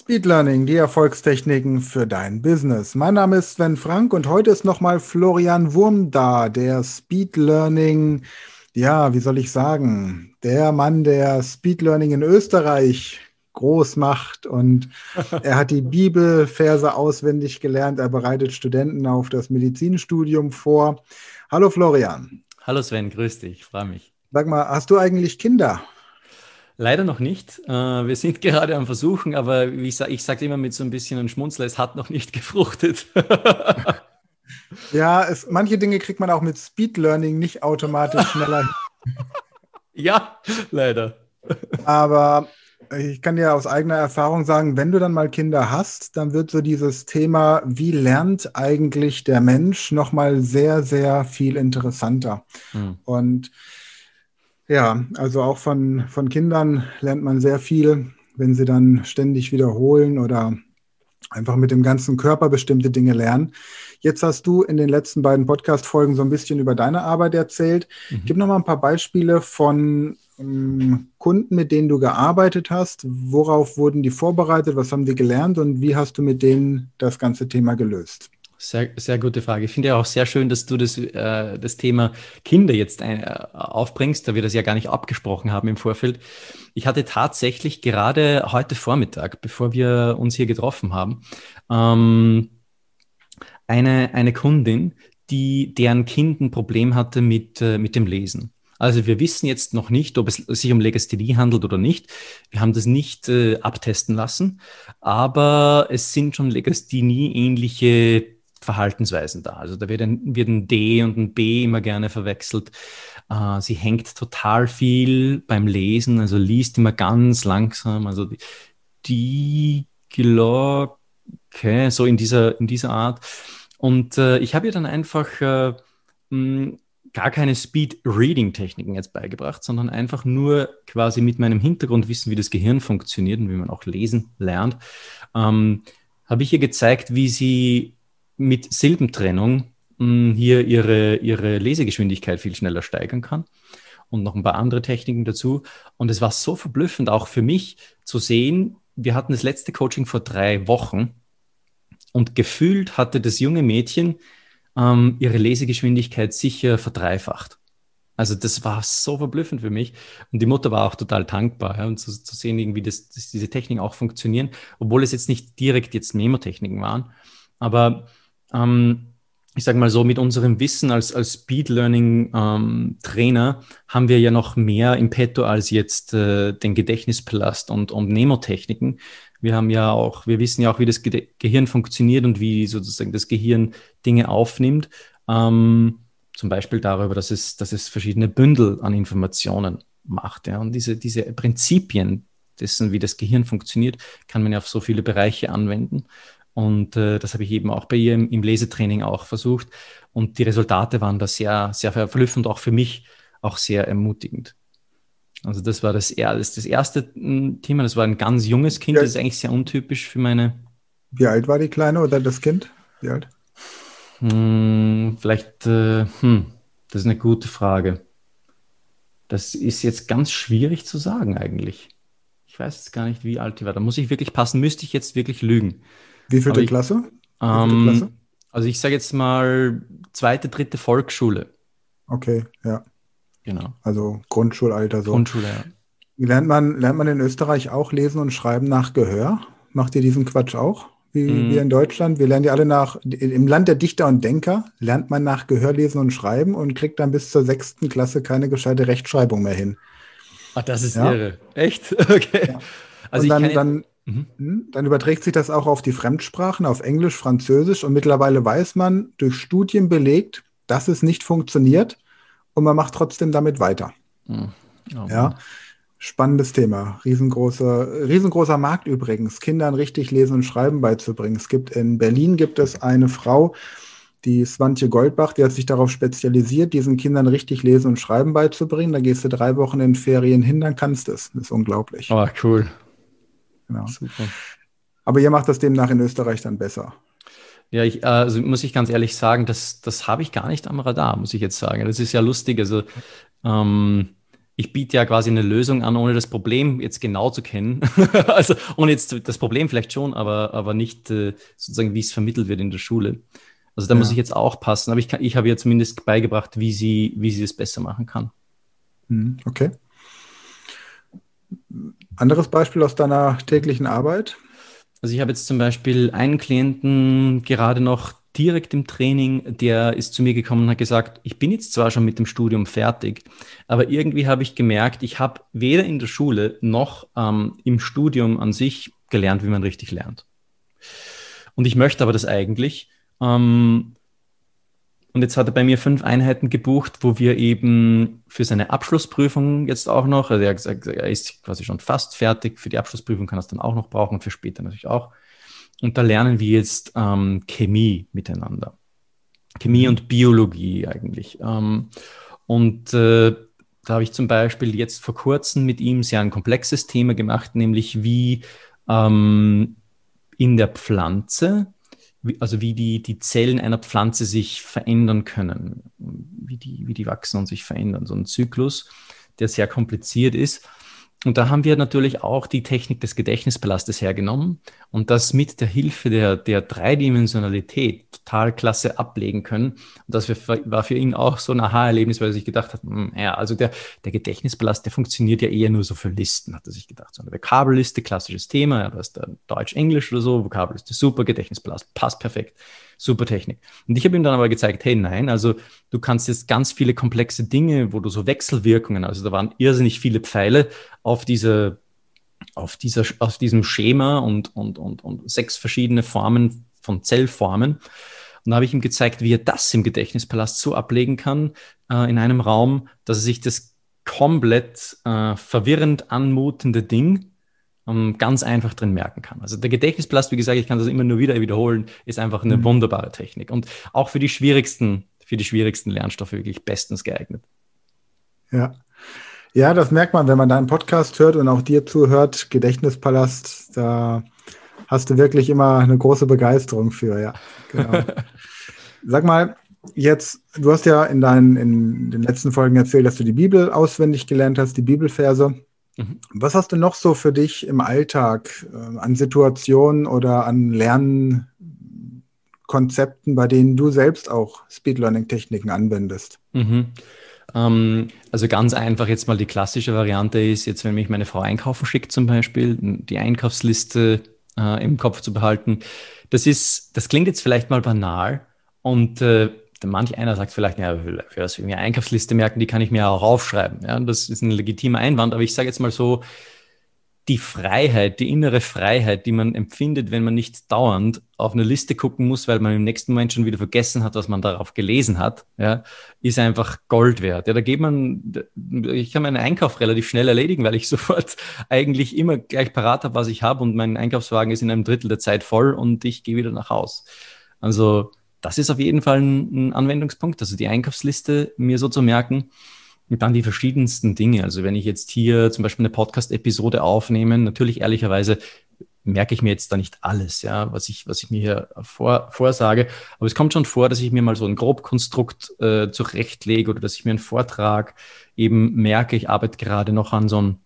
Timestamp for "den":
64.76-64.88, 176.52-176.74, 442.10-442.22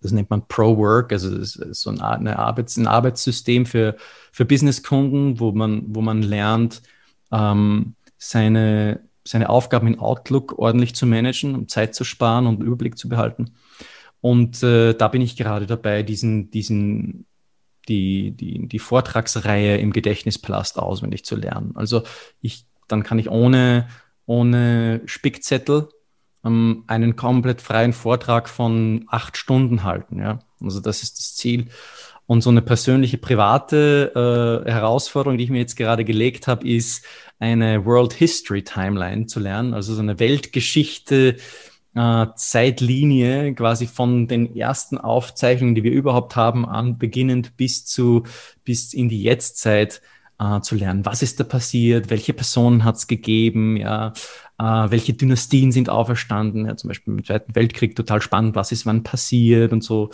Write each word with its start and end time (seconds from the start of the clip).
das 0.00 0.12
nennt 0.12 0.30
man 0.30 0.46
Pro-Work, 0.46 1.12
also 1.12 1.42
so 1.42 1.90
ein, 1.90 2.00
eine 2.00 2.38
Arbeits-, 2.38 2.76
ein 2.76 2.86
Arbeitssystem 2.86 3.66
für, 3.66 3.96
für 4.30 4.44
Businesskunden, 4.44 5.40
wo 5.40 5.52
man, 5.52 5.84
wo 5.88 6.00
man 6.00 6.22
lernt, 6.22 6.82
ähm, 7.32 7.94
seine, 8.18 9.00
seine 9.24 9.48
Aufgaben 9.48 9.86
in 9.86 9.98
Outlook 9.98 10.58
ordentlich 10.58 10.94
zu 10.94 11.06
managen, 11.06 11.54
um 11.54 11.68
Zeit 11.68 11.94
zu 11.94 12.04
sparen 12.04 12.46
und 12.46 12.62
Überblick 12.62 12.98
zu 12.98 13.08
behalten. 13.08 13.52
Und 14.20 14.62
äh, 14.62 14.94
da 14.94 15.08
bin 15.08 15.22
ich 15.22 15.36
gerade 15.36 15.66
dabei, 15.66 16.02
diesen, 16.02 16.50
diesen, 16.50 17.26
die, 17.88 18.32
die, 18.32 18.66
die 18.66 18.78
Vortragsreihe 18.78 19.76
im 19.78 19.92
Gedächtnispalast 19.92 20.78
auswendig 20.78 21.24
zu 21.24 21.36
lernen. 21.36 21.72
Also 21.74 22.02
ich, 22.40 22.66
dann 22.88 23.02
kann 23.02 23.18
ich 23.18 23.30
ohne, 23.30 23.88
ohne 24.26 25.02
Spickzettel 25.04 25.88
ähm, 26.44 26.84
einen 26.86 27.16
komplett 27.16 27.60
freien 27.60 27.92
Vortrag 27.92 28.48
von 28.48 29.04
acht 29.08 29.36
Stunden 29.36 29.84
halten. 29.84 30.18
Ja? 30.18 30.40
Also 30.60 30.80
das 30.80 31.02
ist 31.02 31.18
das 31.18 31.36
Ziel. 31.36 31.66
Und 32.26 32.40
so 32.42 32.50
eine 32.50 32.62
persönliche, 32.62 33.18
private 33.18 34.64
äh, 34.66 34.70
Herausforderung, 34.70 35.38
die 35.38 35.44
ich 35.44 35.50
mir 35.50 35.58
jetzt 35.58 35.76
gerade 35.76 36.04
gelegt 36.04 36.48
habe, 36.48 36.68
ist 36.68 37.04
eine 37.38 37.84
World 37.84 38.12
History 38.12 38.62
Timeline 38.62 39.26
zu 39.26 39.38
lernen, 39.38 39.74
also 39.74 39.94
so 39.94 40.02
eine 40.02 40.18
Weltgeschichte 40.18 41.36
äh, 41.94 42.26
Zeitlinie 42.36 43.54
quasi 43.54 43.86
von 43.86 44.28
den 44.28 44.54
ersten 44.54 44.98
Aufzeichnungen, 44.98 45.74
die 45.74 45.82
wir 45.82 45.92
überhaupt 45.92 46.36
haben, 46.36 46.66
an 46.66 46.98
beginnend 46.98 47.56
bis 47.56 47.86
zu 47.86 48.24
bis 48.64 48.92
in 48.92 49.08
die 49.08 49.22
Jetztzeit 49.22 50.02
äh, 50.38 50.60
zu 50.60 50.74
lernen. 50.74 51.06
Was 51.06 51.22
ist 51.22 51.40
da 51.40 51.44
passiert? 51.44 52.10
Welche 52.10 52.34
Personen 52.34 52.84
hat 52.84 52.96
es 52.96 53.06
gegeben? 53.06 53.76
Ja, 53.76 54.12
äh, 54.58 54.62
welche 54.62 55.14
Dynastien 55.14 55.72
sind 55.72 55.88
auferstanden? 55.88 56.66
Ja, 56.66 56.76
zum 56.76 56.88
Beispiel 56.88 57.14
im 57.14 57.24
Zweiten 57.24 57.54
Weltkrieg 57.54 57.96
total 57.96 58.20
spannend. 58.20 58.56
Was 58.56 58.72
ist 58.72 58.84
wann 58.84 59.02
passiert 59.02 59.72
und 59.72 59.82
so 59.82 60.10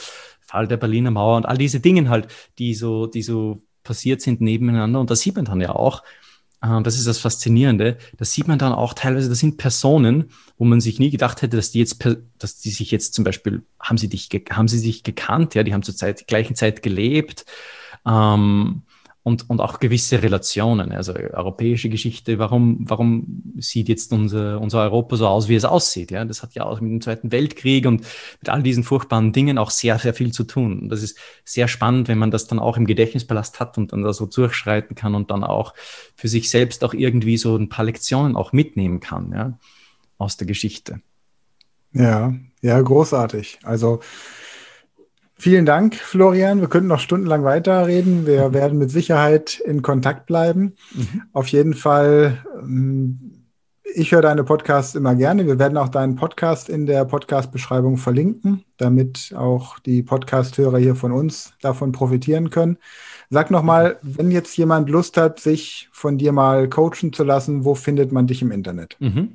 Fall 0.52 0.68
der 0.68 0.76
Berliner 0.76 1.10
Mauer 1.10 1.36
und 1.36 1.46
all 1.46 1.56
diese 1.56 1.80
Dinge 1.80 2.08
halt, 2.08 2.28
die 2.58 2.74
so, 2.74 3.06
die 3.06 3.22
so 3.22 3.62
passiert 3.82 4.20
sind 4.20 4.40
nebeneinander. 4.40 5.00
Und 5.00 5.10
da 5.10 5.16
sieht 5.16 5.34
man 5.34 5.46
dann 5.46 5.60
ja 5.60 5.70
auch, 5.70 6.02
äh, 6.62 6.82
das 6.82 6.96
ist 6.96 7.06
das 7.06 7.18
Faszinierende, 7.18 7.96
da 8.18 8.24
sieht 8.24 8.48
man 8.48 8.58
dann 8.58 8.72
auch 8.72 8.94
teilweise, 8.94 9.28
das 9.30 9.38
sind 9.38 9.56
Personen, 9.56 10.30
wo 10.58 10.64
man 10.64 10.80
sich 10.80 10.98
nie 10.98 11.10
gedacht 11.10 11.42
hätte, 11.42 11.56
dass 11.56 11.72
die 11.72 11.78
jetzt, 11.78 12.04
dass 12.38 12.58
die 12.58 12.70
sich 12.70 12.90
jetzt 12.90 13.14
zum 13.14 13.24
Beispiel, 13.24 13.62
haben 13.80 13.96
sie 13.98 14.08
dich, 14.08 14.28
haben 14.50 14.68
sie 14.68 14.78
sich 14.78 15.02
gekannt, 15.02 15.54
ja, 15.54 15.62
die 15.62 15.72
haben 15.72 15.82
zur 15.82 15.96
Zeit, 15.96 16.26
gleichen 16.28 16.54
Zeit 16.54 16.82
gelebt. 16.82 17.46
Ähm, 18.06 18.82
und, 19.24 19.48
und 19.48 19.60
auch 19.60 19.78
gewisse 19.78 20.22
Relationen. 20.22 20.90
Also 20.90 21.14
europäische 21.14 21.88
Geschichte, 21.88 22.38
warum, 22.38 22.78
warum 22.88 23.42
sieht 23.58 23.88
jetzt 23.88 24.12
unser, 24.12 24.60
unser 24.60 24.82
Europa 24.82 25.16
so 25.16 25.28
aus, 25.28 25.48
wie 25.48 25.54
es 25.54 25.64
aussieht? 25.64 26.10
Ja, 26.10 26.24
das 26.24 26.42
hat 26.42 26.54
ja 26.54 26.64
auch 26.64 26.80
mit 26.80 26.90
dem 26.90 27.00
Zweiten 27.00 27.30
Weltkrieg 27.30 27.86
und 27.86 28.00
mit 28.40 28.48
all 28.48 28.62
diesen 28.62 28.82
furchtbaren 28.82 29.32
Dingen 29.32 29.58
auch 29.58 29.70
sehr, 29.70 29.98
sehr 29.98 30.14
viel 30.14 30.32
zu 30.32 30.42
tun. 30.42 30.80
Und 30.80 30.88
das 30.88 31.02
ist 31.02 31.18
sehr 31.44 31.68
spannend, 31.68 32.08
wenn 32.08 32.18
man 32.18 32.32
das 32.32 32.48
dann 32.48 32.58
auch 32.58 32.76
im 32.76 32.86
Gedächtnispalast 32.86 33.60
hat 33.60 33.78
und 33.78 33.92
dann 33.92 34.02
da 34.02 34.12
so 34.12 34.26
durchschreiten 34.26 34.96
kann 34.96 35.14
und 35.14 35.30
dann 35.30 35.44
auch 35.44 35.74
für 36.16 36.28
sich 36.28 36.50
selbst 36.50 36.82
auch 36.82 36.94
irgendwie 36.94 37.36
so 37.36 37.56
ein 37.56 37.68
paar 37.68 37.84
Lektionen 37.84 38.34
auch 38.34 38.52
mitnehmen 38.52 38.98
kann, 38.98 39.32
ja, 39.32 39.58
aus 40.18 40.36
der 40.36 40.48
Geschichte. 40.48 41.00
Ja, 41.92 42.34
ja, 42.60 42.80
großartig. 42.80 43.60
Also, 43.62 44.00
Vielen 45.42 45.66
Dank, 45.66 45.96
Florian. 45.96 46.60
Wir 46.60 46.68
könnten 46.68 46.86
noch 46.86 47.00
stundenlang 47.00 47.42
weiterreden. 47.42 48.28
Wir 48.28 48.50
mhm. 48.50 48.54
werden 48.54 48.78
mit 48.78 48.92
Sicherheit 48.92 49.58
in 49.58 49.82
Kontakt 49.82 50.26
bleiben. 50.26 50.76
Mhm. 50.94 51.22
Auf 51.32 51.48
jeden 51.48 51.74
Fall, 51.74 52.38
ähm, 52.60 53.42
ich 53.92 54.12
höre 54.12 54.22
deine 54.22 54.44
Podcasts 54.44 54.94
immer 54.94 55.16
gerne. 55.16 55.48
Wir 55.48 55.58
werden 55.58 55.78
auch 55.78 55.88
deinen 55.88 56.14
Podcast 56.14 56.68
in 56.68 56.86
der 56.86 57.04
Podcast-Beschreibung 57.06 57.96
verlinken, 57.96 58.62
damit 58.76 59.34
auch 59.36 59.80
die 59.80 60.04
Podcast-Hörer 60.04 60.78
hier 60.78 60.94
von 60.94 61.10
uns 61.10 61.54
davon 61.60 61.90
profitieren 61.90 62.50
können. 62.50 62.78
Sag 63.28 63.50
nochmal, 63.50 63.98
wenn 64.02 64.30
jetzt 64.30 64.56
jemand 64.56 64.90
Lust 64.90 65.16
hat, 65.16 65.40
sich 65.40 65.88
von 65.90 66.18
dir 66.18 66.30
mal 66.30 66.68
coachen 66.68 67.12
zu 67.12 67.24
lassen, 67.24 67.64
wo 67.64 67.74
findet 67.74 68.12
man 68.12 68.28
dich 68.28 68.42
im 68.42 68.52
Internet? 68.52 68.96
Mhm. 69.00 69.32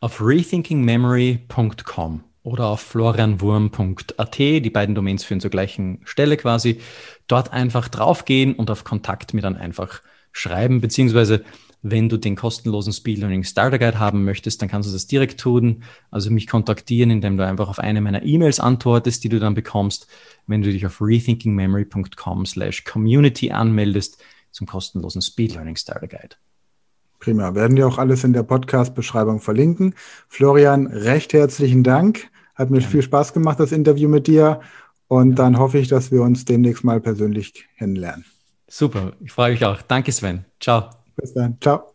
Auf 0.00 0.24
rethinkingmemory.com 0.24 2.27
oder 2.48 2.66
auf 2.66 2.80
florianwurm.at. 2.80 4.38
Die 4.38 4.70
beiden 4.70 4.94
Domains 4.94 5.24
führen 5.24 5.40
zur 5.40 5.50
gleichen 5.50 6.00
Stelle 6.04 6.36
quasi. 6.36 6.80
Dort 7.26 7.52
einfach 7.52 7.88
draufgehen 7.88 8.54
und 8.54 8.70
auf 8.70 8.84
Kontakt 8.84 9.34
mir 9.34 9.42
dann 9.42 9.56
einfach 9.56 10.00
schreiben, 10.32 10.80
beziehungsweise 10.80 11.44
wenn 11.82 12.08
du 12.08 12.16
den 12.16 12.34
kostenlosen 12.34 12.92
Speed 12.92 13.18
Learning 13.18 13.44
Starter 13.44 13.78
Guide 13.78 14.00
haben 14.00 14.24
möchtest, 14.24 14.60
dann 14.60 14.68
kannst 14.68 14.88
du 14.88 14.92
das 14.92 15.06
direkt 15.06 15.38
tun. 15.38 15.84
Also 16.10 16.30
mich 16.30 16.48
kontaktieren, 16.48 17.10
indem 17.10 17.36
du 17.36 17.46
einfach 17.46 17.68
auf 17.68 17.78
eine 17.78 18.00
meiner 18.00 18.24
E-Mails 18.24 18.58
antwortest, 18.58 19.22
die 19.22 19.28
du 19.28 19.38
dann 19.38 19.54
bekommst, 19.54 20.08
wenn 20.46 20.62
du 20.62 20.72
dich 20.72 20.84
auf 20.86 21.00
rethinkingmemory.com 21.00 22.46
slash 22.46 22.84
community 22.84 23.52
anmeldest 23.52 24.22
zum 24.50 24.66
kostenlosen 24.66 25.22
Speed 25.22 25.54
Learning 25.54 25.76
Starter 25.76 26.08
Guide. 26.08 26.36
Prima. 27.20 27.54
Werden 27.54 27.76
wir 27.76 27.86
auch 27.86 27.98
alles 27.98 28.24
in 28.24 28.32
der 28.32 28.44
Podcast-Beschreibung 28.44 29.40
verlinken. 29.40 29.94
Florian, 30.28 30.86
recht 30.86 31.32
herzlichen 31.32 31.82
Dank. 31.82 32.30
Hat 32.58 32.70
mir 32.70 32.80
ja. 32.80 32.86
viel 32.86 33.02
Spaß 33.02 33.32
gemacht, 33.32 33.60
das 33.60 33.72
Interview 33.72 34.08
mit 34.08 34.26
dir. 34.26 34.60
Und 35.06 35.30
ja. 35.30 35.36
dann 35.36 35.58
hoffe 35.58 35.78
ich, 35.78 35.88
dass 35.88 36.10
wir 36.10 36.22
uns 36.22 36.44
demnächst 36.44 36.84
mal 36.84 37.00
persönlich 37.00 37.66
kennenlernen. 37.78 38.26
Super. 38.66 39.12
Ich 39.24 39.32
freue 39.32 39.52
mich 39.52 39.64
auch. 39.64 39.80
Danke, 39.80 40.12
Sven. 40.12 40.44
Ciao. 40.60 40.90
Bis 41.16 41.32
dann. 41.32 41.56
Ciao. 41.60 41.94